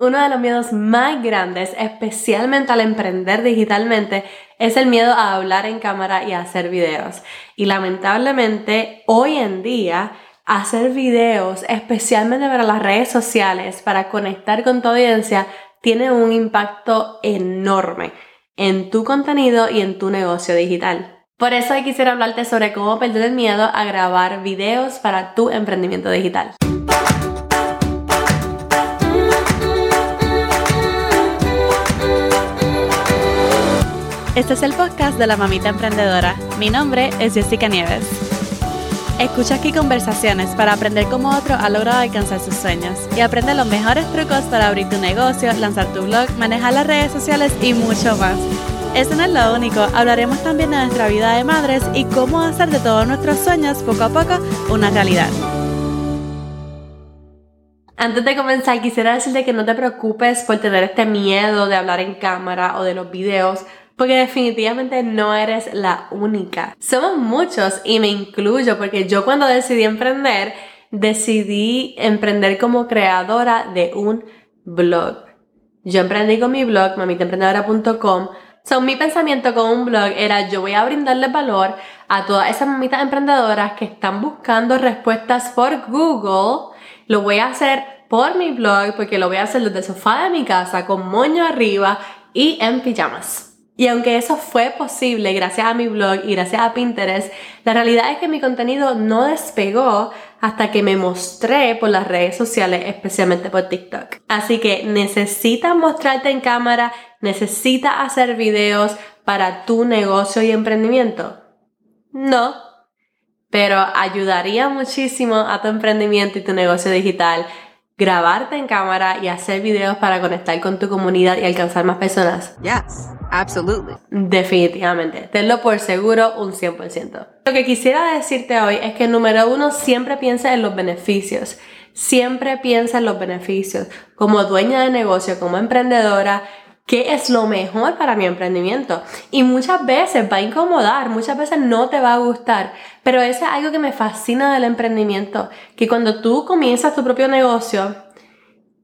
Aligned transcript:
Uno 0.00 0.18
de 0.18 0.30
los 0.30 0.40
miedos 0.40 0.72
más 0.72 1.22
grandes, 1.22 1.74
especialmente 1.78 2.72
al 2.72 2.80
emprender 2.80 3.42
digitalmente, 3.42 4.24
es 4.58 4.78
el 4.78 4.86
miedo 4.86 5.12
a 5.12 5.34
hablar 5.34 5.66
en 5.66 5.78
cámara 5.78 6.24
y 6.24 6.32
hacer 6.32 6.70
videos. 6.70 7.22
Y 7.54 7.66
lamentablemente, 7.66 9.02
hoy 9.06 9.36
en 9.36 9.62
día, 9.62 10.12
hacer 10.46 10.92
videos, 10.92 11.66
especialmente 11.68 12.46
para 12.46 12.62
las 12.62 12.82
redes 12.82 13.10
sociales, 13.10 13.82
para 13.82 14.08
conectar 14.08 14.64
con 14.64 14.80
tu 14.80 14.88
audiencia, 14.88 15.46
tiene 15.82 16.10
un 16.10 16.32
impacto 16.32 17.20
enorme 17.22 18.12
en 18.56 18.88
tu 18.88 19.04
contenido 19.04 19.68
y 19.68 19.82
en 19.82 19.98
tu 19.98 20.08
negocio 20.08 20.54
digital. 20.54 21.26
Por 21.36 21.52
eso 21.52 21.74
hoy 21.74 21.84
quisiera 21.84 22.12
hablarte 22.12 22.46
sobre 22.46 22.72
cómo 22.72 22.98
perder 22.98 23.20
el 23.24 23.32
miedo 23.32 23.64
a 23.70 23.84
grabar 23.84 24.42
videos 24.42 24.94
para 24.94 25.34
tu 25.34 25.50
emprendimiento 25.50 26.10
digital. 26.10 26.52
Este 34.36 34.54
es 34.54 34.62
el 34.62 34.72
podcast 34.74 35.18
de 35.18 35.26
la 35.26 35.36
mamita 35.36 35.70
emprendedora. 35.70 36.36
Mi 36.56 36.70
nombre 36.70 37.10
es 37.18 37.34
Jessica 37.34 37.66
Nieves. 37.66 38.06
Escucha 39.18 39.56
aquí 39.56 39.72
conversaciones 39.72 40.50
para 40.50 40.72
aprender 40.72 41.06
cómo 41.06 41.36
otro 41.36 41.56
ha 41.56 41.68
logrado 41.68 41.98
alcanzar 41.98 42.38
sus 42.38 42.54
sueños 42.54 42.96
y 43.16 43.22
aprende 43.22 43.54
los 43.54 43.66
mejores 43.66 44.06
trucos 44.12 44.42
para 44.42 44.68
abrir 44.68 44.88
tu 44.88 44.98
negocio, 44.98 45.52
lanzar 45.54 45.92
tu 45.92 46.02
blog, 46.02 46.30
manejar 46.38 46.74
las 46.74 46.86
redes 46.86 47.10
sociales 47.10 47.52
y 47.60 47.74
mucho 47.74 48.16
más. 48.18 48.38
Eso 48.94 49.16
no 49.16 49.24
es 49.24 49.30
lo 49.30 49.52
único, 49.52 49.80
hablaremos 49.80 50.40
también 50.44 50.70
de 50.70 50.76
nuestra 50.76 51.08
vida 51.08 51.36
de 51.36 51.42
madres 51.42 51.82
y 51.92 52.04
cómo 52.04 52.40
hacer 52.40 52.70
de 52.70 52.78
todos 52.78 53.08
nuestros 53.08 53.36
sueños 53.36 53.82
poco 53.82 54.04
a 54.04 54.10
poco 54.10 54.38
una 54.72 54.90
realidad. 54.90 55.28
Antes 58.02 58.24
de 58.24 58.34
comenzar, 58.34 58.80
quisiera 58.80 59.12
decirte 59.12 59.44
que 59.44 59.52
no 59.52 59.66
te 59.66 59.74
preocupes 59.74 60.44
por 60.44 60.56
tener 60.56 60.84
este 60.84 61.04
miedo 61.04 61.66
de 61.66 61.76
hablar 61.76 62.00
en 62.00 62.14
cámara 62.14 62.78
o 62.78 62.82
de 62.82 62.94
los 62.94 63.10
videos, 63.10 63.66
porque 64.00 64.16
definitivamente 64.16 65.02
no 65.02 65.34
eres 65.34 65.74
la 65.74 66.08
única. 66.10 66.74
Somos 66.78 67.18
muchos 67.18 67.82
y 67.84 68.00
me 68.00 68.08
incluyo 68.08 68.78
porque 68.78 69.06
yo 69.06 69.26
cuando 69.26 69.44
decidí 69.44 69.84
emprender, 69.84 70.54
decidí 70.90 71.96
emprender 71.98 72.56
como 72.56 72.88
creadora 72.88 73.66
de 73.74 73.92
un 73.94 74.24
blog. 74.64 75.26
Yo 75.84 76.00
emprendí 76.00 76.40
con 76.40 76.50
mi 76.50 76.64
blog, 76.64 76.96
mamitaemprendedora.com, 76.96 78.28
So, 78.64 78.80
mi 78.80 78.96
pensamiento 78.96 79.52
con 79.52 79.70
un 79.70 79.84
blog 79.84 80.12
era 80.16 80.48
yo 80.48 80.62
voy 80.62 80.72
a 80.72 80.84
brindarle 80.86 81.28
valor 81.28 81.74
a 82.08 82.24
todas 82.24 82.48
esas 82.48 82.68
mamitas 82.68 83.02
emprendedoras 83.02 83.74
que 83.74 83.84
están 83.84 84.22
buscando 84.22 84.78
respuestas 84.78 85.50
por 85.50 85.90
Google. 85.90 86.74
Lo 87.06 87.20
voy 87.20 87.38
a 87.38 87.48
hacer 87.48 87.84
por 88.08 88.38
mi 88.38 88.52
blog 88.52 88.96
porque 88.96 89.18
lo 89.18 89.28
voy 89.28 89.36
a 89.36 89.42
hacer 89.42 89.60
desde 89.60 89.80
el 89.80 89.84
sofá 89.84 90.24
de 90.24 90.30
mi 90.30 90.46
casa 90.46 90.86
con 90.86 91.06
moño 91.06 91.46
arriba 91.46 91.98
y 92.32 92.56
en 92.62 92.80
pijamas. 92.80 93.49
Y 93.80 93.88
aunque 93.88 94.18
eso 94.18 94.36
fue 94.36 94.74
posible 94.76 95.32
gracias 95.32 95.66
a 95.66 95.72
mi 95.72 95.88
blog 95.88 96.26
y 96.26 96.34
gracias 96.34 96.60
a 96.60 96.74
Pinterest, 96.74 97.32
la 97.64 97.72
realidad 97.72 98.12
es 98.12 98.18
que 98.18 98.28
mi 98.28 98.38
contenido 98.38 98.94
no 98.94 99.24
despegó 99.24 100.10
hasta 100.38 100.70
que 100.70 100.82
me 100.82 100.98
mostré 100.98 101.76
por 101.76 101.88
las 101.88 102.06
redes 102.06 102.36
sociales, 102.36 102.82
especialmente 102.84 103.48
por 103.48 103.70
TikTok. 103.70 104.16
Así 104.28 104.58
que 104.58 104.84
necesitas 104.84 105.74
mostrarte 105.74 106.28
en 106.28 106.42
cámara, 106.42 106.92
necesitas 107.22 107.94
hacer 108.00 108.36
videos 108.36 108.96
para 109.24 109.64
tu 109.64 109.86
negocio 109.86 110.42
y 110.42 110.50
emprendimiento. 110.50 111.40
No, 112.12 112.52
pero 113.48 113.78
ayudaría 113.94 114.68
muchísimo 114.68 115.36
a 115.36 115.62
tu 115.62 115.68
emprendimiento 115.68 116.38
y 116.38 116.42
tu 116.42 116.52
negocio 116.52 116.90
digital 116.90 117.46
grabarte 118.00 118.56
en 118.56 118.66
cámara 118.66 119.18
y 119.22 119.28
hacer 119.28 119.60
videos 119.60 119.98
para 119.98 120.22
conectar 120.22 120.58
con 120.60 120.78
tu 120.78 120.88
comunidad 120.88 121.36
y 121.36 121.44
alcanzar 121.44 121.84
más 121.84 121.98
personas? 121.98 122.56
Yes, 122.62 123.10
absolutely. 123.30 123.94
Definitivamente, 124.08 125.28
tenlo 125.30 125.60
por 125.60 125.78
seguro 125.78 126.32
un 126.40 126.52
100%. 126.52 127.26
Lo 127.44 127.52
que 127.52 127.64
quisiera 127.66 128.14
decirte 128.14 128.58
hoy 128.58 128.78
es 128.82 128.94
que 128.94 129.06
número 129.06 129.52
uno, 129.52 129.70
siempre 129.70 130.16
piensa 130.16 130.54
en 130.54 130.62
los 130.62 130.74
beneficios. 130.74 131.58
Siempre 131.92 132.56
piensa 132.56 132.98
en 132.98 133.04
los 133.04 133.18
beneficios. 133.18 133.88
Como 134.14 134.44
dueña 134.44 134.82
de 134.82 134.90
negocio, 134.90 135.38
como 135.38 135.58
emprendedora, 135.58 136.44
qué 136.90 137.14
es 137.14 137.30
lo 137.30 137.46
mejor 137.46 137.96
para 137.96 138.16
mi 138.16 138.26
emprendimiento. 138.26 139.00
Y 139.30 139.44
muchas 139.44 139.86
veces 139.86 140.28
va 140.30 140.38
a 140.38 140.42
incomodar, 140.42 141.08
muchas 141.08 141.38
veces 141.38 141.60
no 141.60 141.88
te 141.88 142.00
va 142.00 142.14
a 142.14 142.18
gustar, 142.18 142.72
pero 143.04 143.22
eso 143.22 143.44
es 143.44 143.50
algo 143.52 143.70
que 143.70 143.78
me 143.78 143.92
fascina 143.92 144.52
del 144.52 144.64
emprendimiento, 144.64 145.50
que 145.76 145.86
cuando 145.86 146.20
tú 146.20 146.44
comienzas 146.44 146.96
tu 146.96 147.04
propio 147.04 147.28
negocio, 147.28 147.94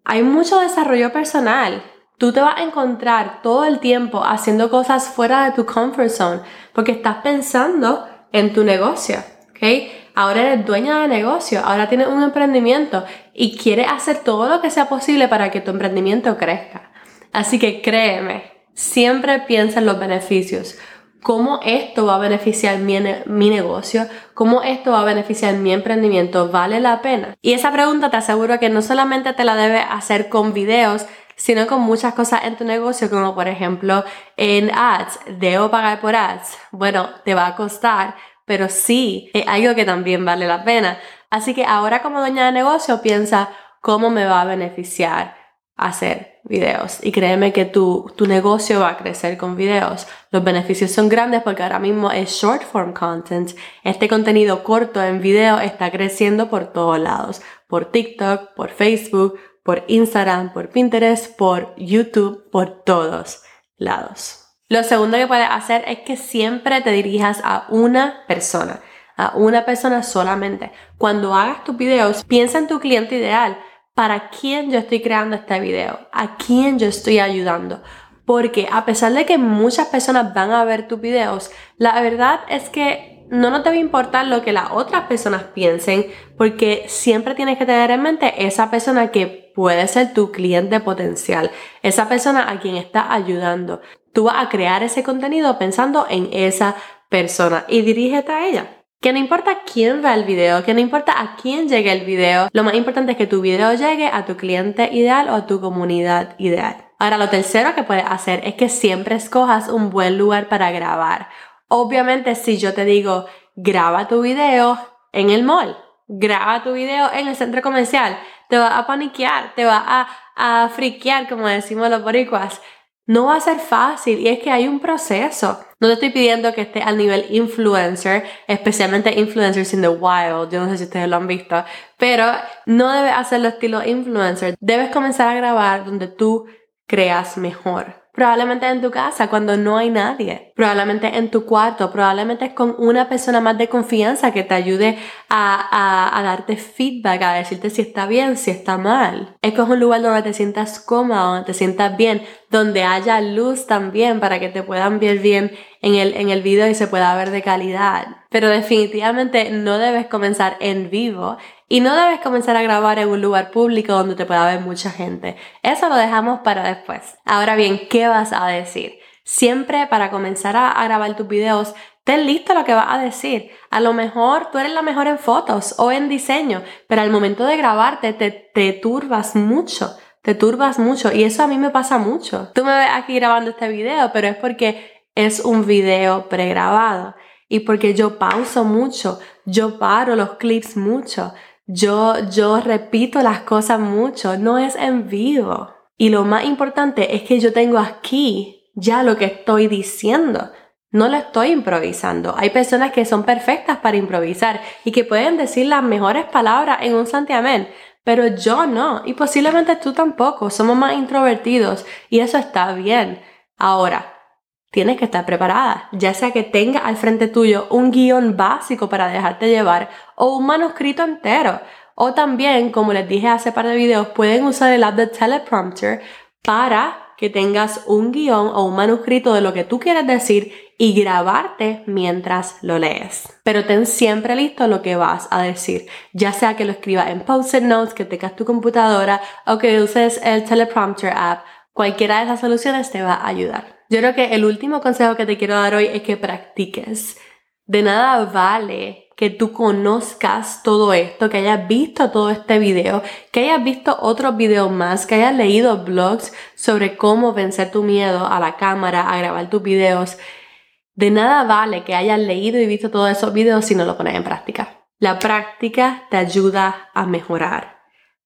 hay 0.05 0.22
mucho 0.22 0.61
desarrollo 0.61 1.12
personal. 1.12 1.83
Tú 2.16 2.33
te 2.33 2.41
vas 2.41 2.61
a 2.61 2.62
encontrar 2.62 3.43
todo 3.43 3.65
el 3.65 3.81
tiempo 3.81 4.22
haciendo 4.25 4.71
cosas 4.71 5.09
fuera 5.09 5.45
de 5.45 5.50
tu 5.56 5.66
comfort 5.66 6.09
zone, 6.09 6.43
porque 6.75 6.93
estás 6.93 7.16
pensando 7.25 8.06
en 8.31 8.53
tu 8.53 8.62
negocio, 8.62 9.16
¿ok? 9.50 9.91
Ahora 10.15 10.43
eres 10.43 10.65
dueña 10.65 11.00
de 11.00 11.09
negocio, 11.09 11.61
ahora 11.65 11.89
tienes 11.89 12.06
un 12.06 12.22
emprendimiento 12.22 13.05
y 13.34 13.56
quieres 13.56 13.89
hacer 13.91 14.19
todo 14.19 14.49
lo 14.49 14.61
que 14.61 14.71
sea 14.71 14.89
posible 14.89 15.27
para 15.27 15.50
que 15.50 15.61
tu 15.61 15.72
emprendimiento 15.72 16.37
crezca. 16.37 16.93
Así 17.32 17.59
que 17.59 17.82
créeme, 17.82 18.53
siempre 18.75 19.41
piensa 19.41 19.81
en 19.81 19.87
los 19.87 19.98
beneficios. 19.98 20.78
¿Cómo 21.22 21.59
esto 21.64 22.06
va 22.06 22.16
a 22.16 22.19
beneficiar 22.20 22.78
mi, 22.78 23.00
mi, 23.26 23.50
negocio? 23.50 24.06
¿Cómo 24.34 24.62
esto 24.62 24.92
va 24.92 25.00
a 25.00 25.04
beneficiar 25.04 25.54
mi 25.54 25.72
emprendimiento? 25.72 26.50
¿Vale 26.50 26.78
la 26.78 27.03
pena? 27.03 27.34
Y 27.42 27.53
esa 27.53 27.72
pregunta 27.72 28.10
te 28.10 28.16
aseguro 28.16 28.60
que 28.60 28.69
no 28.69 28.81
solamente 28.81 29.32
te 29.32 29.42
la 29.42 29.56
debes 29.56 29.84
hacer 29.91 30.28
con 30.28 30.53
videos, 30.53 31.04
sino 31.34 31.66
con 31.66 31.81
muchas 31.81 32.15
cosas 32.15 32.44
en 32.44 32.56
tu 32.56 32.65
negocio, 32.65 33.10
como 33.10 33.34
por 33.34 33.48
ejemplo 33.48 34.04
en 34.36 34.70
ads. 34.72 35.19
¿Debo 35.38 35.70
pagar 35.70 36.00
por 36.00 36.15
ads? 36.15 36.59
Bueno, 36.70 37.10
te 37.25 37.34
va 37.34 37.48
a 37.48 37.56
costar, 37.56 38.15
pero 38.44 38.69
sí 38.69 39.31
es 39.34 39.47
algo 39.48 39.75
que 39.75 39.84
también 39.84 40.25
vale 40.25 40.47
la 40.47 40.65
pena. 40.65 40.98
Así 41.31 41.54
que 41.54 41.65
ahora 41.65 42.03
como 42.03 42.20
dueña 42.20 42.47
de 42.47 42.53
negocio 42.53 43.03
piensa 43.03 43.50
cómo 43.81 44.10
me 44.10 44.26
va 44.26 44.42
a 44.42 44.47
beneficiar 44.47 45.35
hacer 45.76 46.41
videos 46.44 46.98
y 47.03 47.12
créeme 47.12 47.53
que 47.53 47.64
tu, 47.64 48.10
tu 48.16 48.26
negocio 48.26 48.81
va 48.81 48.91
a 48.91 48.97
crecer 48.97 49.37
con 49.37 49.56
videos. 49.56 50.06
Los 50.31 50.42
beneficios 50.42 50.91
son 50.91 51.09
grandes 51.09 51.42
porque 51.42 51.62
ahora 51.62 51.78
mismo 51.78 52.10
es 52.10 52.31
short 52.31 52.62
form 52.62 52.92
content. 52.92 53.50
Este 53.84 54.09
contenido 54.09 54.62
corto 54.65 55.03
en 55.03 55.20
video 55.20 55.59
está 55.59 55.91
creciendo 55.91 56.48
por 56.48 56.72
todos 56.72 56.98
lados. 56.98 57.42
Por 57.69 57.91
TikTok, 57.91 58.54
por 58.54 58.70
Facebook, 58.70 59.38
por 59.62 59.84
Instagram, 59.88 60.53
por 60.53 60.70
Pinterest, 60.70 61.36
por 61.36 61.75
YouTube, 61.76 62.48
por 62.50 62.84
todos 62.84 63.42
lados. 63.76 64.44
Lo 64.69 64.82
segundo 64.82 65.16
que 65.16 65.26
puedes 65.26 65.48
hacer 65.50 65.84
es 65.86 66.00
que 66.00 66.16
siempre 66.16 66.81
te 66.81 66.91
dirijas 66.91 67.41
a 67.44 67.66
una 67.69 68.25
persona, 68.26 68.81
a 69.16 69.36
una 69.36 69.65
persona 69.65 70.03
solamente. 70.03 70.72
Cuando 70.98 71.34
hagas 71.34 71.65
tus 71.65 71.76
videos, 71.76 72.25
piensa 72.25 72.59
en 72.59 72.66
tu 72.66 72.81
cliente 72.81 73.16
ideal 73.16 73.59
para 73.97 74.29
quién 74.29 74.71
yo 74.71 74.79
estoy 74.79 75.01
creando 75.01 75.37
este 75.37 75.59
video, 75.59 75.99
a 76.12 76.37
quién 76.37 76.79
yo 76.79 76.87
estoy 76.87 77.19
ayudando. 77.19 77.83
Porque 78.27 78.69
a 78.71 78.84
pesar 78.84 79.15
de 79.15 79.25
que 79.25 79.39
muchas 79.39 79.89
personas 79.89 80.34
van 80.34 80.51
a 80.51 80.67
ver 80.67 80.87
tus 80.87 81.01
videos, 81.01 81.51
la 81.79 81.99
verdad 82.03 82.41
es 82.51 82.69
que 82.69 83.25
no 83.31 83.49
nos 83.49 83.65
debe 83.65 83.79
importar 83.79 84.27
lo 84.27 84.43
que 84.43 84.53
las 84.53 84.71
otras 84.71 85.05
personas 85.05 85.45
piensen, 85.45 86.09
porque 86.37 86.84
siempre 86.89 87.34
tienes 87.34 87.57
que 87.57 87.65
tener 87.65 87.91
en 87.91 88.03
mente 88.03 88.47
esa 88.47 88.71
persona 88.71 89.11
que 89.11 89.51
puede 89.55 89.89
ser 89.89 90.13
tu 90.13 90.31
cliente 90.31 90.78
potencial, 90.81 91.51
esa 91.83 92.07
persona 92.07 92.51
a 92.51 92.61
quien 92.61 92.77
estás 92.77 93.07
ayudando. 93.09 93.81
Tú 94.13 94.25
vas 94.25 94.45
a 94.45 94.51
crear 94.51 94.83
ese 94.83 95.05
contenido 95.05 95.59
pensando 95.59 96.07
en 96.11 96.28
esa 96.34 96.77
persona 97.09 97.65
y 97.67 97.81
dirígete 97.81 98.31
a 98.31 98.47
ella. 98.47 98.75
Que 99.01 99.12
no 99.12 99.19
importa 99.19 99.59
quién 99.71 100.05
va 100.05 100.15
el 100.15 100.25
video, 100.25 100.65
que 100.65 100.75
no 100.75 100.81
importa 100.81 101.21
a 101.21 101.37
quién 101.37 101.69
llegue 101.69 101.93
el 101.93 102.05
video, 102.05 102.49
lo 102.53 102.65
más 102.65 102.75
importante 102.75 103.12
es 103.12 103.19
que 103.19 103.27
tu 103.27 103.41
video 103.41 103.75
llegue 103.75 104.07
a 104.07 104.25
tu 104.25 104.37
cliente 104.37 104.89
ideal 104.93 105.29
o 105.29 105.34
a 105.34 105.47
tu 105.47 105.61
comunidad 105.61 106.34
ideal. 106.39 106.87
Ahora, 106.99 107.19
lo 107.19 107.28
tercero 107.28 107.75
que 107.75 107.83
puedes 107.83 108.04
hacer 108.07 108.41
es 108.45 108.54
que 108.54 108.69
siempre 108.69 109.16
escojas 109.16 109.69
un 109.69 109.91
buen 109.91 110.16
lugar 110.16 110.48
para 110.48 110.71
grabar. 110.71 111.28
Obviamente, 111.69 112.34
si 112.34 112.57
yo 112.57 112.72
te 112.72 112.84
digo, 112.84 113.27
graba 113.54 114.09
tu 114.09 114.22
video 114.22 114.78
en 115.13 115.31
el 115.31 115.42
mall, 115.42 115.77
graba 116.09 116.63
tu 116.63 116.72
video 116.72 117.13
en 117.13 117.28
el 117.28 117.37
centro 117.37 117.60
comercial, 117.60 118.19
te 118.49 118.57
va 118.57 118.78
a 118.78 118.87
paniquear, 118.87 119.54
te 119.54 119.65
va 119.65 119.83
a, 119.87 120.09
a 120.37 120.69
friquear, 120.71 121.28
como 121.28 121.47
decimos 121.49 121.91
los 121.91 122.03
boricuas. 122.03 122.63
No 123.06 123.26
va 123.26 123.36
a 123.36 123.41
ser 123.41 123.58
fácil 123.58 124.18
y 124.18 124.28
es 124.28 124.41
que 124.41 124.50
hay 124.50 124.66
un 124.66 124.80
proceso. 124.80 125.60
No 125.78 125.88
te 125.88 125.94
estoy 125.94 126.10
pidiendo 126.10 126.53
que 126.53 126.62
estés 126.62 126.84
al 126.84 126.98
nivel 126.98 127.26
influencer, 127.30 128.24
especialmente 128.48 129.18
influencers 129.18 129.72
in 129.74 129.82
the 129.82 129.88
wild. 129.88 130.50
Yo 130.50 130.60
no 130.60 130.68
sé 130.70 130.78
si 130.78 130.84
ustedes 130.84 131.08
lo 131.08 131.16
han 131.16 131.26
visto, 131.26 131.64
pero 131.98 132.26
no 132.66 132.92
debes 132.92 133.12
hacerlo 133.12 133.48
estilo 133.48 133.84
influencer. 133.86 134.56
Debes 134.60 134.91
comenzar 134.91 135.28
a 135.28 135.34
grabar 135.34 135.84
donde 135.84 136.08
tú 136.08 136.47
creas 136.86 137.36
mejor 137.36 138.05
Probablemente 138.16 138.66
en 138.66 138.80
tu 138.80 138.91
casa 138.91 139.28
cuando 139.28 139.59
no 139.59 139.77
hay 139.77 139.91
nadie. 139.91 140.53
Probablemente 140.57 141.18
en 141.18 141.30
tu 141.30 141.45
cuarto. 141.45 141.92
Probablemente 141.92 142.54
con 142.54 142.74
una 142.78 143.10
persona 143.10 143.42
más 143.42 143.59
de 143.59 143.68
confianza 143.68 144.33
que 144.33 144.42
te 144.42 144.54
ayude 144.54 144.97
a, 145.28 146.18
a, 146.18 146.22
darte 146.22 146.57
feedback, 146.57 147.21
a 147.21 147.34
decirte 147.34 147.68
si 147.68 147.83
está 147.83 148.07
bien, 148.07 148.39
si 148.39 148.51
está 148.51 148.78
mal. 148.78 149.36
Es 149.42 149.59
un 149.59 149.78
lugar 149.78 150.01
donde 150.01 150.22
te 150.22 150.33
sientas 150.33 150.80
cómodo, 150.80 151.34
donde 151.34 151.45
te 151.45 151.53
sientas 151.53 151.95
bien, 151.98 152.22
donde 152.48 152.84
haya 152.84 153.21
luz 153.21 153.66
también 153.66 154.18
para 154.18 154.41
que 154.41 154.48
te 154.48 154.63
puedan 154.63 154.98
ver 154.98 155.18
bien 155.18 155.53
en 155.83 155.97
el, 155.97 156.15
en 156.15 156.30
el 156.30 156.41
video 156.41 156.68
y 156.68 156.74
se 156.74 156.86
pueda 156.86 157.15
ver 157.16 157.30
de 157.30 157.42
calidad. 157.42 158.07
Pero 158.30 158.48
definitivamente 158.48 159.51
no 159.51 159.77
debes 159.78 160.07
comenzar 160.07 160.57
en 160.60 160.89
vivo 160.89 161.36
y 161.68 161.80
no 161.80 161.95
debes 161.95 162.21
comenzar 162.21 162.57
a 162.57 162.63
grabar 162.63 162.98
en 162.98 163.09
un 163.09 163.21
lugar 163.21 163.51
público 163.51 163.92
donde 163.92 164.15
te 164.15 164.24
pueda 164.24 164.47
ver 164.47 164.60
mucha 164.60 164.91
gente. 164.91 165.36
Eso 165.63 165.89
lo 165.89 165.97
dejamos 165.97 166.41
para 166.41 166.63
después. 166.63 167.18
Ahora 167.24 167.57
bien, 167.57 167.89
¿qué 167.89 168.07
vas 168.07 168.33
a 168.33 168.47
decir? 168.47 168.98
Siempre 169.24 169.86
para 169.89 170.10
comenzar 170.10 170.57
a, 170.57 170.84
grabar 170.84 171.16
tus 171.16 171.27
videos, 171.27 171.74
ten 172.04 172.27
listo 172.27 172.54
lo 172.54 172.65
que 172.65 172.74
vas 172.74 172.86
a 172.89 172.98
decir. 172.98 173.51
A 173.71 173.80
lo 173.80 173.92
mejor 173.92 174.51
tú 174.53 174.59
eres 174.59 174.72
la 174.72 174.83
mejor 174.83 175.09
en 175.09 175.18
fotos 175.18 175.74
o 175.78 175.91
en 175.91 176.09
diseño, 176.09 176.63
pero 176.86 177.03
al 177.03 177.10
momento 177.10 177.45
de 177.45 177.57
grabarte 177.57 178.13
te, 178.13 178.30
te 178.30 178.72
turbas 178.72 179.34
mucho. 179.34 179.97
Te 180.22 180.34
turbas 180.34 180.78
mucho 180.78 181.13
y 181.13 181.24
eso 181.24 181.42
a 181.42 181.47
mí 181.47 181.59
me 181.59 181.71
pasa 181.71 181.98
mucho. 181.98 182.51
Tú 182.53 182.65
me 182.65 182.77
ves 182.77 182.89
aquí 182.92 183.15
grabando 183.15 183.51
este 183.51 183.68
video, 183.68 184.10
pero 184.13 184.28
es 184.28 184.36
porque 184.36 185.04
es 185.15 185.41
un 185.41 185.66
video 185.66 186.28
pregrabado 186.28 187.15
y 187.48 187.60
porque 187.60 187.95
yo 187.95 188.18
pauso 188.18 188.65
mucho, 188.65 189.18
yo 189.45 189.78
paro 189.78 190.16
los 190.16 190.30
clips 190.34 190.77
mucho, 190.77 191.33
yo, 191.66 192.15
yo 192.30 192.60
repito 192.60 193.22
las 193.22 193.41
cosas 193.41 193.80
mucho, 193.80 194.39
no 194.39 194.59
es 194.59 194.77
en 194.77 195.09
vivo. 195.09 195.74
Y 195.98 196.10
lo 196.10 196.24
más 196.24 196.45
importante 196.45 197.16
es 197.16 197.22
que 197.22 197.41
yo 197.41 197.53
tengo 197.53 197.78
aquí 197.78 198.71
ya 198.74 199.03
lo 199.03 199.16
que 199.16 199.24
estoy 199.24 199.66
diciendo. 199.66 200.53
No 200.91 201.09
lo 201.09 201.16
estoy 201.16 201.48
improvisando. 201.48 202.34
Hay 202.39 202.51
personas 202.51 202.92
que 202.92 203.04
son 203.04 203.24
perfectas 203.24 203.78
para 203.78 203.97
improvisar 203.97 204.60
y 204.84 204.92
que 204.92 205.04
pueden 205.04 205.36
decir 205.36 205.66
las 205.66 205.83
mejores 205.83 206.24
palabras 206.27 206.78
en 206.83 206.95
un 206.95 207.07
santiamén, 207.07 207.68
pero 208.04 208.28
yo 208.28 208.66
no. 208.66 209.03
Y 209.04 209.15
posiblemente 209.15 209.77
tú 209.77 209.92
tampoco. 209.92 210.51
Somos 210.51 210.77
más 210.77 210.95
introvertidos 210.95 211.84
y 212.09 212.21
eso 212.21 212.39
está 212.39 212.72
bien. 212.74 213.21
Ahora, 213.59 214.16
tienes 214.77 214.99
que 214.99 215.07
estar 215.07 215.25
preparada, 215.25 215.89
ya 215.93 216.13
sea 216.13 216.33
que 216.33 216.43
tenga 216.43 216.81
al 216.81 216.99
frente 216.99 217.28
tuyo 217.28 217.67
un 217.71 217.91
guion 217.91 218.37
básico 218.37 218.91
para 218.91 219.09
dejarte 219.09 219.49
llevar 219.49 219.89
o 220.17 220.37
un 220.37 220.45
manuscrito 220.45 221.03
entero. 221.03 221.61
O 221.95 222.13
también, 222.13 222.71
como 222.73 222.93
les 222.93 223.09
dije 223.09 223.27
hace 223.27 223.53
par 223.53 223.67
de 223.67 223.75
videos, 223.75 224.09
pueden 224.09 224.45
usar 224.45 224.75
el 224.75 224.84
app 224.84 224.97
de 224.97 225.07
teleprompter 225.07 226.03
para 226.43 227.15
que 227.17 227.31
tengas 227.31 227.84
un 227.87 228.13
guion 228.13 228.49
o 228.49 228.65
un 228.67 228.77
manuscrito 228.77 229.33
de 229.33 229.41
lo 229.41 229.55
que 229.55 229.65
tú 229.65 229.81
quieres 229.81 230.07
decir 230.07 230.53
y 230.77 230.93
grabarte 230.93 231.83
mientras 231.87 232.59
lo 232.61 232.78
lees. 232.78 233.34
Pero 233.45 233.65
ten 233.65 233.87
siempre 233.87 234.37
listo 234.37 234.69
lo 234.69 234.83
que 234.83 234.97
vas 234.97 235.27
a 235.31 235.41
decir, 235.41 235.87
ya 236.13 236.34
sea 236.34 236.55
que 236.55 236.67
lo 236.67 236.73
escribas 236.73 237.09
en 237.09 237.21
post-it 237.21 237.63
notes, 237.63 237.95
que 237.95 238.05
tengas 238.05 238.37
tu 238.37 238.45
computadora 238.45 239.23
o 239.47 239.57
que 239.57 239.81
uses 239.81 240.21
el 240.23 240.45
teleprompter 240.45 241.15
app. 241.17 241.47
Cualquiera 241.73 242.19
de 242.19 242.25
esas 242.25 242.41
soluciones 242.41 242.91
te 242.91 243.01
va 243.01 243.15
a 243.15 243.27
ayudar. 243.27 243.76
Yo 243.88 243.98
creo 243.98 244.15
que 244.15 244.34
el 244.34 244.44
último 244.44 244.80
consejo 244.80 245.15
que 245.16 245.27
te 245.27 245.38
quiero 245.38 245.54
dar 245.54 245.74
hoy 245.74 245.86
es 245.86 246.03
que 246.03 246.16
practiques. 246.16 247.18
De 247.66 247.83
nada 247.83 248.24
vale 248.27 249.09
que 249.16 249.30
tú 249.30 249.53
conozcas 249.53 250.62
todo 250.62 250.92
esto, 250.92 251.30
que 251.30 251.38
hayas 251.38 251.66
visto 251.66 252.10
todo 252.10 252.30
este 252.30 252.59
video, 252.59 253.03
que 253.33 253.41
hayas 253.41 253.65
visto 253.65 253.97
otros 254.00 254.36
videos 254.36 254.71
más, 254.71 255.06
que 255.06 255.15
hayas 255.15 255.34
leído 255.34 255.84
blogs 255.84 256.33
sobre 256.54 256.97
cómo 256.97 257.33
vencer 257.33 257.71
tu 257.71 257.83
miedo 257.83 258.26
a 258.26 258.38
la 258.40 258.56
cámara, 258.56 259.11
a 259.11 259.16
grabar 259.16 259.49
tus 259.49 259.62
videos. 259.62 260.18
De 260.94 261.11
nada 261.11 261.44
vale 261.44 261.82
que 261.82 261.94
hayas 261.94 262.21
leído 262.21 262.61
y 262.61 262.66
visto 262.66 262.90
todos 262.90 263.11
esos 263.11 263.32
videos 263.32 263.64
si 263.64 263.75
no 263.75 263.85
lo 263.85 263.97
pones 263.97 264.14
en 264.16 264.25
práctica. 264.25 264.87
La 264.99 265.18
práctica 265.18 266.04
te 266.11 266.16
ayuda 266.16 266.90
a 266.92 267.06
mejorar. 267.06 267.76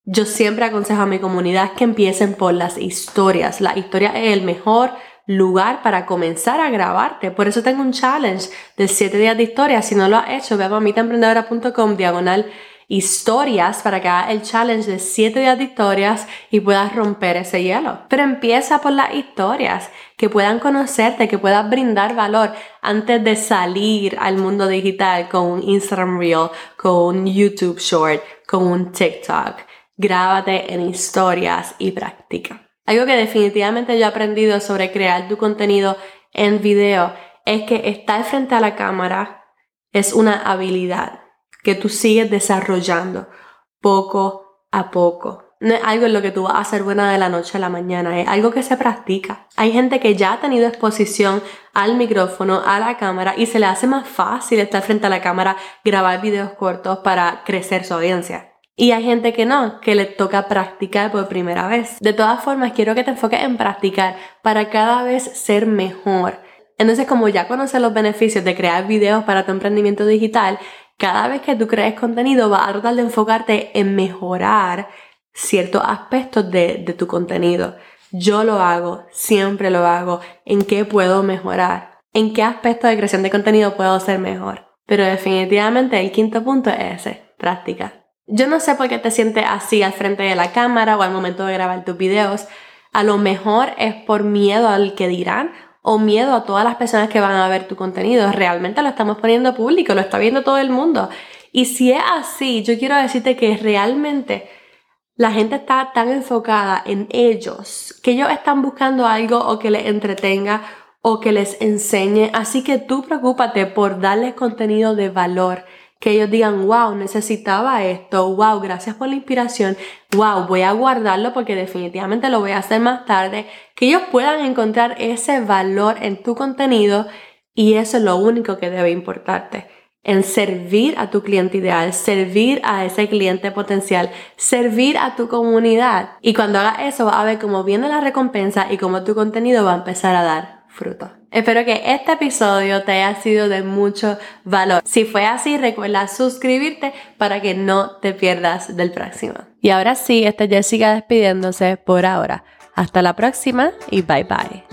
Yo 0.05 0.25
siempre 0.25 0.65
aconsejo 0.65 1.03
a 1.03 1.07
mi 1.07 1.19
comunidad 1.19 1.73
que 1.75 1.85
empiecen 1.85 2.35
por 2.35 2.55
las 2.55 2.79
historias. 2.79 3.61
La 3.61 3.79
historia 3.79 4.11
es 4.15 4.33
el 4.33 4.43
mejor 4.43 4.91
lugar 5.37 5.83
para 5.83 6.07
comenzar 6.07 6.61
a 6.61 6.71
grabarte. 6.71 7.31
Por 7.31 7.47
eso 7.47 7.63
tengo 7.63 7.83
un 7.83 7.93
challenge 7.93 8.51
de 8.77 8.89
7 8.89 9.17
días 9.17 9.37
de 9.37 9.45
historia. 9.45 9.81
Si 9.81 9.95
no 9.95 10.09
lo 10.09 10.17
has 10.17 10.31
hecho, 10.31 10.57
ve 10.57 10.65
a 10.65 10.69
mamitaemprendedora.com 10.69 11.97
diagonal 11.97 12.47
historias 12.89 13.83
para 13.83 14.01
que 14.01 14.09
hagas 14.09 14.31
el 14.31 14.43
challenge 14.43 14.91
de 14.91 14.99
7 14.99 15.39
días 15.39 15.57
de 15.57 15.65
historias 15.65 16.27
y 16.51 16.59
puedas 16.59 16.97
romper 16.97 17.37
ese 17.37 17.63
hielo. 17.63 18.01
Pero 18.09 18.25
empieza 18.25 18.81
por 18.81 18.91
las 18.91 19.15
historias, 19.15 19.91
que 20.17 20.29
puedan 20.29 20.59
conocerte, 20.59 21.29
que 21.29 21.39
puedas 21.39 21.71
brindar 21.71 22.17
valor 22.17 22.53
antes 22.83 23.23
de 23.23 23.37
salir 23.37 24.17
al 24.21 24.37
mundo 24.37 24.67
digital 24.67 25.29
con 25.29 25.47
un 25.47 25.63
Instagram 25.63 26.19
Reel, 26.19 26.49
con 26.77 27.19
un 27.19 27.27
YouTube 27.27 27.79
Short, 27.79 28.21
con 28.49 28.67
un 28.67 28.91
TikTok. 28.91 29.59
Grábate 29.97 30.75
en 30.75 30.89
historias 30.89 31.77
y 31.79 31.93
practica. 31.93 32.70
Algo 32.91 33.07
que 33.07 33.15
definitivamente 33.15 33.97
yo 33.97 34.05
he 34.05 34.09
aprendido 34.09 34.59
sobre 34.59 34.91
crear 34.91 35.29
tu 35.29 35.37
contenido 35.37 35.97
en 36.33 36.61
video 36.61 37.15
es 37.45 37.63
que 37.63 37.89
estar 37.89 38.25
frente 38.25 38.57
a 38.57 38.61
la 38.61 38.75
cámara 38.75 39.45
es 39.93 40.13
una 40.13 40.43
habilidad 40.43 41.21
que 41.63 41.77
tú 41.77 41.89
sigues 41.89 42.33
desarrollando 42.33 43.29
poco 43.81 44.67
a 44.73 44.91
poco. 44.91 45.55
No 45.61 45.75
es 45.75 45.81
algo 45.85 46.07
en 46.07 46.15
lo 46.15 46.21
que 46.21 46.33
tú 46.33 46.43
vas 46.43 46.57
a 46.57 46.65
ser 46.65 46.83
buena 46.83 47.13
de 47.13 47.19
la 47.19 47.29
noche 47.29 47.59
a 47.59 47.61
la 47.61 47.69
mañana, 47.69 48.21
es 48.21 48.27
algo 48.27 48.51
que 48.51 48.65
se 48.65 48.77
practica. 48.77 49.47
Hay 49.55 49.71
gente 49.71 50.01
que 50.01 50.17
ya 50.17 50.33
ha 50.33 50.41
tenido 50.41 50.67
exposición 50.67 51.45
al 51.73 51.97
micrófono, 51.97 52.61
a 52.67 52.81
la 52.81 52.97
cámara 52.97 53.35
y 53.37 53.47
se 53.47 53.61
le 53.61 53.67
hace 53.67 53.87
más 53.87 54.09
fácil 54.09 54.59
estar 54.59 54.83
frente 54.83 55.07
a 55.07 55.11
la 55.11 55.23
cámara, 55.23 55.57
grabar 55.85 56.21
videos 56.21 56.55
cortos 56.55 56.99
para 57.05 57.45
crecer 57.45 57.85
su 57.85 57.95
audiencia. 57.95 58.50
Y 58.81 58.93
hay 58.93 59.05
gente 59.05 59.35
que 59.35 59.45
no, 59.45 59.79
que 59.83 59.95
le 59.95 60.07
toca 60.07 60.49
practicar 60.49 61.13
por 61.13 61.29
primera 61.29 61.69
vez. 61.69 61.99
De 62.01 62.15
todas 62.15 62.43
formas, 62.43 62.73
quiero 62.73 62.95
que 62.95 63.05
te 63.05 63.11
enfoques 63.11 63.43
en 63.43 63.59
practicar 63.59 64.17
para 64.41 64.71
cada 64.71 65.03
vez 65.03 65.23
ser 65.23 65.67
mejor. 65.67 66.41
Entonces, 66.79 67.07
como 67.07 67.29
ya 67.29 67.47
conoces 67.47 67.79
los 67.83 67.93
beneficios 67.93 68.43
de 68.43 68.57
crear 68.57 68.87
videos 68.87 69.25
para 69.25 69.45
tu 69.45 69.53
emprendimiento 69.53 70.07
digital, 70.07 70.59
cada 70.97 71.29
vez 71.29 71.43
que 71.43 71.57
tú 71.57 71.67
crees 71.67 71.93
contenido 71.93 72.49
vas 72.49 72.69
a 72.69 72.73
tratar 72.73 72.95
de 72.95 73.03
enfocarte 73.03 73.79
en 73.79 73.97
mejorar 73.97 74.89
ciertos 75.35 75.83
aspectos 75.85 76.51
de, 76.51 76.79
tu 76.97 77.07
contenido. 77.07 77.77
Yo 78.13 78.45
lo 78.45 78.61
hago, 78.61 79.05
siempre 79.13 79.71
lo 79.71 79.85
hago. 79.85 80.21
¿En 80.47 80.63
qué 80.63 80.87
puedo 80.87 81.23
mejorar? 81.23 81.99
¿En 82.15 82.33
qué 82.33 82.43
aspecto 82.43 82.87
de 82.87 82.97
creación 82.97 83.23
de 83.25 83.31
contenido 83.31 83.77
puedo 83.77 84.01
ser 84.01 84.19
mejor? 84.19 84.69
Pero 84.87 85.05
definitivamente 85.05 86.01
el 86.01 86.13
quinto 86.13 86.43
punto 86.43 86.71
es 86.71 87.07
ese, 87.07 87.35
práctica. 87.37 88.00
Yo 88.33 88.47
no 88.47 88.61
sé 88.61 88.77
por 88.77 88.89
qué 88.89 88.99
te 88.99 89.11
sientes 89.11 89.45
así 89.47 89.83
al 89.83 89.93
frente 89.93 90.23
de 90.23 90.37
la 90.37 90.53
cámara 90.53 90.97
o 90.97 91.03
al 91.03 91.11
momento 91.11 91.45
de 91.47 91.55
grabar 91.55 91.85
tus 91.85 91.97
videos. 91.97 92.47
A 92.93 93.03
lo 93.03 93.19
mejor 93.19 93.71
es 93.77 93.95
por 93.95 94.23
miedo 94.23 94.69
al 94.69 94.95
que 94.95 95.09
dirán 95.09 95.53
o 95.83 95.99
miedo 95.99 96.35
a 96.35 96.45
todas 96.45 96.65
las 96.65 96.77
personas 96.77 97.09
que 97.09 97.21
van 97.21 97.33
a 97.33 97.49
ver 97.49 97.67
tu 97.67 97.75
contenido. 97.75 98.31
Realmente 98.31 98.83
lo 98.83 98.89
estamos 98.89 99.19
poniendo 99.19 99.55
público, 99.57 99.95
lo 99.95 100.01
está 100.01 100.19
viendo 100.19 100.45
todo 100.45 100.59
el 100.59 100.71
mundo. 100.71 101.09
Y 101.51 101.65
si 101.65 101.91
es 101.91 102.03
así, 102.13 102.63
yo 102.63 102.79
quiero 102.79 102.95
decirte 102.97 103.35
que 103.35 103.57
realmente 103.57 104.49
la 105.17 105.33
gente 105.33 105.57
está 105.57 105.91
tan 105.93 106.09
enfocada 106.11 106.81
en 106.87 107.09
ellos, 107.11 107.99
que 108.03 108.13
ellos 108.13 108.31
están 108.31 108.63
buscando 108.63 109.07
algo 109.07 109.39
o 109.39 109.59
que 109.59 109.71
les 109.71 109.87
entretenga 109.87 110.63
o 111.03 111.19
que 111.19 111.33
les 111.33 111.61
enseñe. 111.61 112.31
Así 112.33 112.63
que 112.63 112.79
tú 112.79 113.03
preocúpate 113.03 113.67
por 113.67 114.01
darles 114.01 114.35
contenido 114.35 114.95
de 114.95 115.11
valor 115.11 115.65
que 116.01 116.13
ellos 116.13 116.31
digan, 116.31 116.67
wow, 116.67 116.97
necesitaba 116.97 117.85
esto, 117.85 118.35
wow, 118.35 118.59
gracias 118.59 118.97
por 118.97 119.09
la 119.09 119.15
inspiración, 119.15 119.77
wow, 120.17 120.47
voy 120.49 120.63
a 120.63 120.73
guardarlo 120.73 121.33
porque 121.35 121.55
definitivamente 121.55 122.31
lo 122.31 122.41
voy 122.41 122.53
a 122.53 122.59
hacer 122.59 122.81
más 122.81 123.05
tarde, 123.05 123.47
que 123.77 123.87
ellos 123.87 124.03
puedan 124.11 124.45
encontrar 124.45 124.97
ese 124.99 125.41
valor 125.41 125.97
en 126.01 126.23
tu 126.23 126.35
contenido 126.35 127.07
y 127.55 127.75
eso 127.75 127.99
es 127.99 128.03
lo 128.03 128.17
único 128.17 128.57
que 128.57 128.71
debe 128.71 128.91
importarte 128.91 129.69
en 130.03 130.23
servir 130.23 130.95
a 130.97 131.11
tu 131.11 131.23
cliente 131.23 131.59
ideal, 131.59 131.93
servir 131.93 132.63
a 132.65 132.87
ese 132.87 133.07
cliente 133.09 133.51
potencial, 133.51 134.11
servir 134.37 134.97
a 134.97 135.15
tu 135.15 135.29
comunidad. 135.29 136.13
Y 136.23 136.33
cuando 136.33 136.59
hagas 136.59 136.95
eso, 136.95 137.05
vas 137.05 137.17
a 137.17 137.25
ver 137.25 137.39
cómo 137.39 137.65
viene 137.65 137.87
la 137.89 138.01
recompensa 138.01 138.73
y 138.73 138.79
cómo 138.79 139.05
tu 139.05 139.15
contenido 139.15 139.67
va 139.67 139.75
a 139.75 139.77
empezar 139.77 140.17
a 140.17 140.23
dar 140.23 140.60
fruto. 140.71 141.11
Espero 141.31 141.65
que 141.65 141.83
este 141.85 142.13
episodio 142.13 142.83
te 142.83 142.93
haya 142.93 143.21
sido 143.21 143.49
de 143.49 143.63
mucho 143.63 144.19
valor. 144.45 144.83
Si 144.85 145.05
fue 145.05 145.27
así, 145.27 145.59
recuerda 145.59 146.09
suscribirte 146.09 146.93
para 147.19 147.41
que 147.41 147.55
no 147.55 147.97
te 147.97 148.13
pierdas 148.13 148.77
del 148.77 148.91
próximo. 148.91 149.35
Y 149.61 149.71
ahora 149.71 149.95
sí, 149.95 150.25
esta 150.25 150.47
Jessica 150.47 150.95
despidiéndose 150.95 151.77
por 151.77 152.07
ahora. 152.07 152.45
Hasta 152.75 153.03
la 153.03 153.15
próxima 153.15 153.73
y 153.91 154.03
bye 154.03 154.25
bye. 154.25 154.70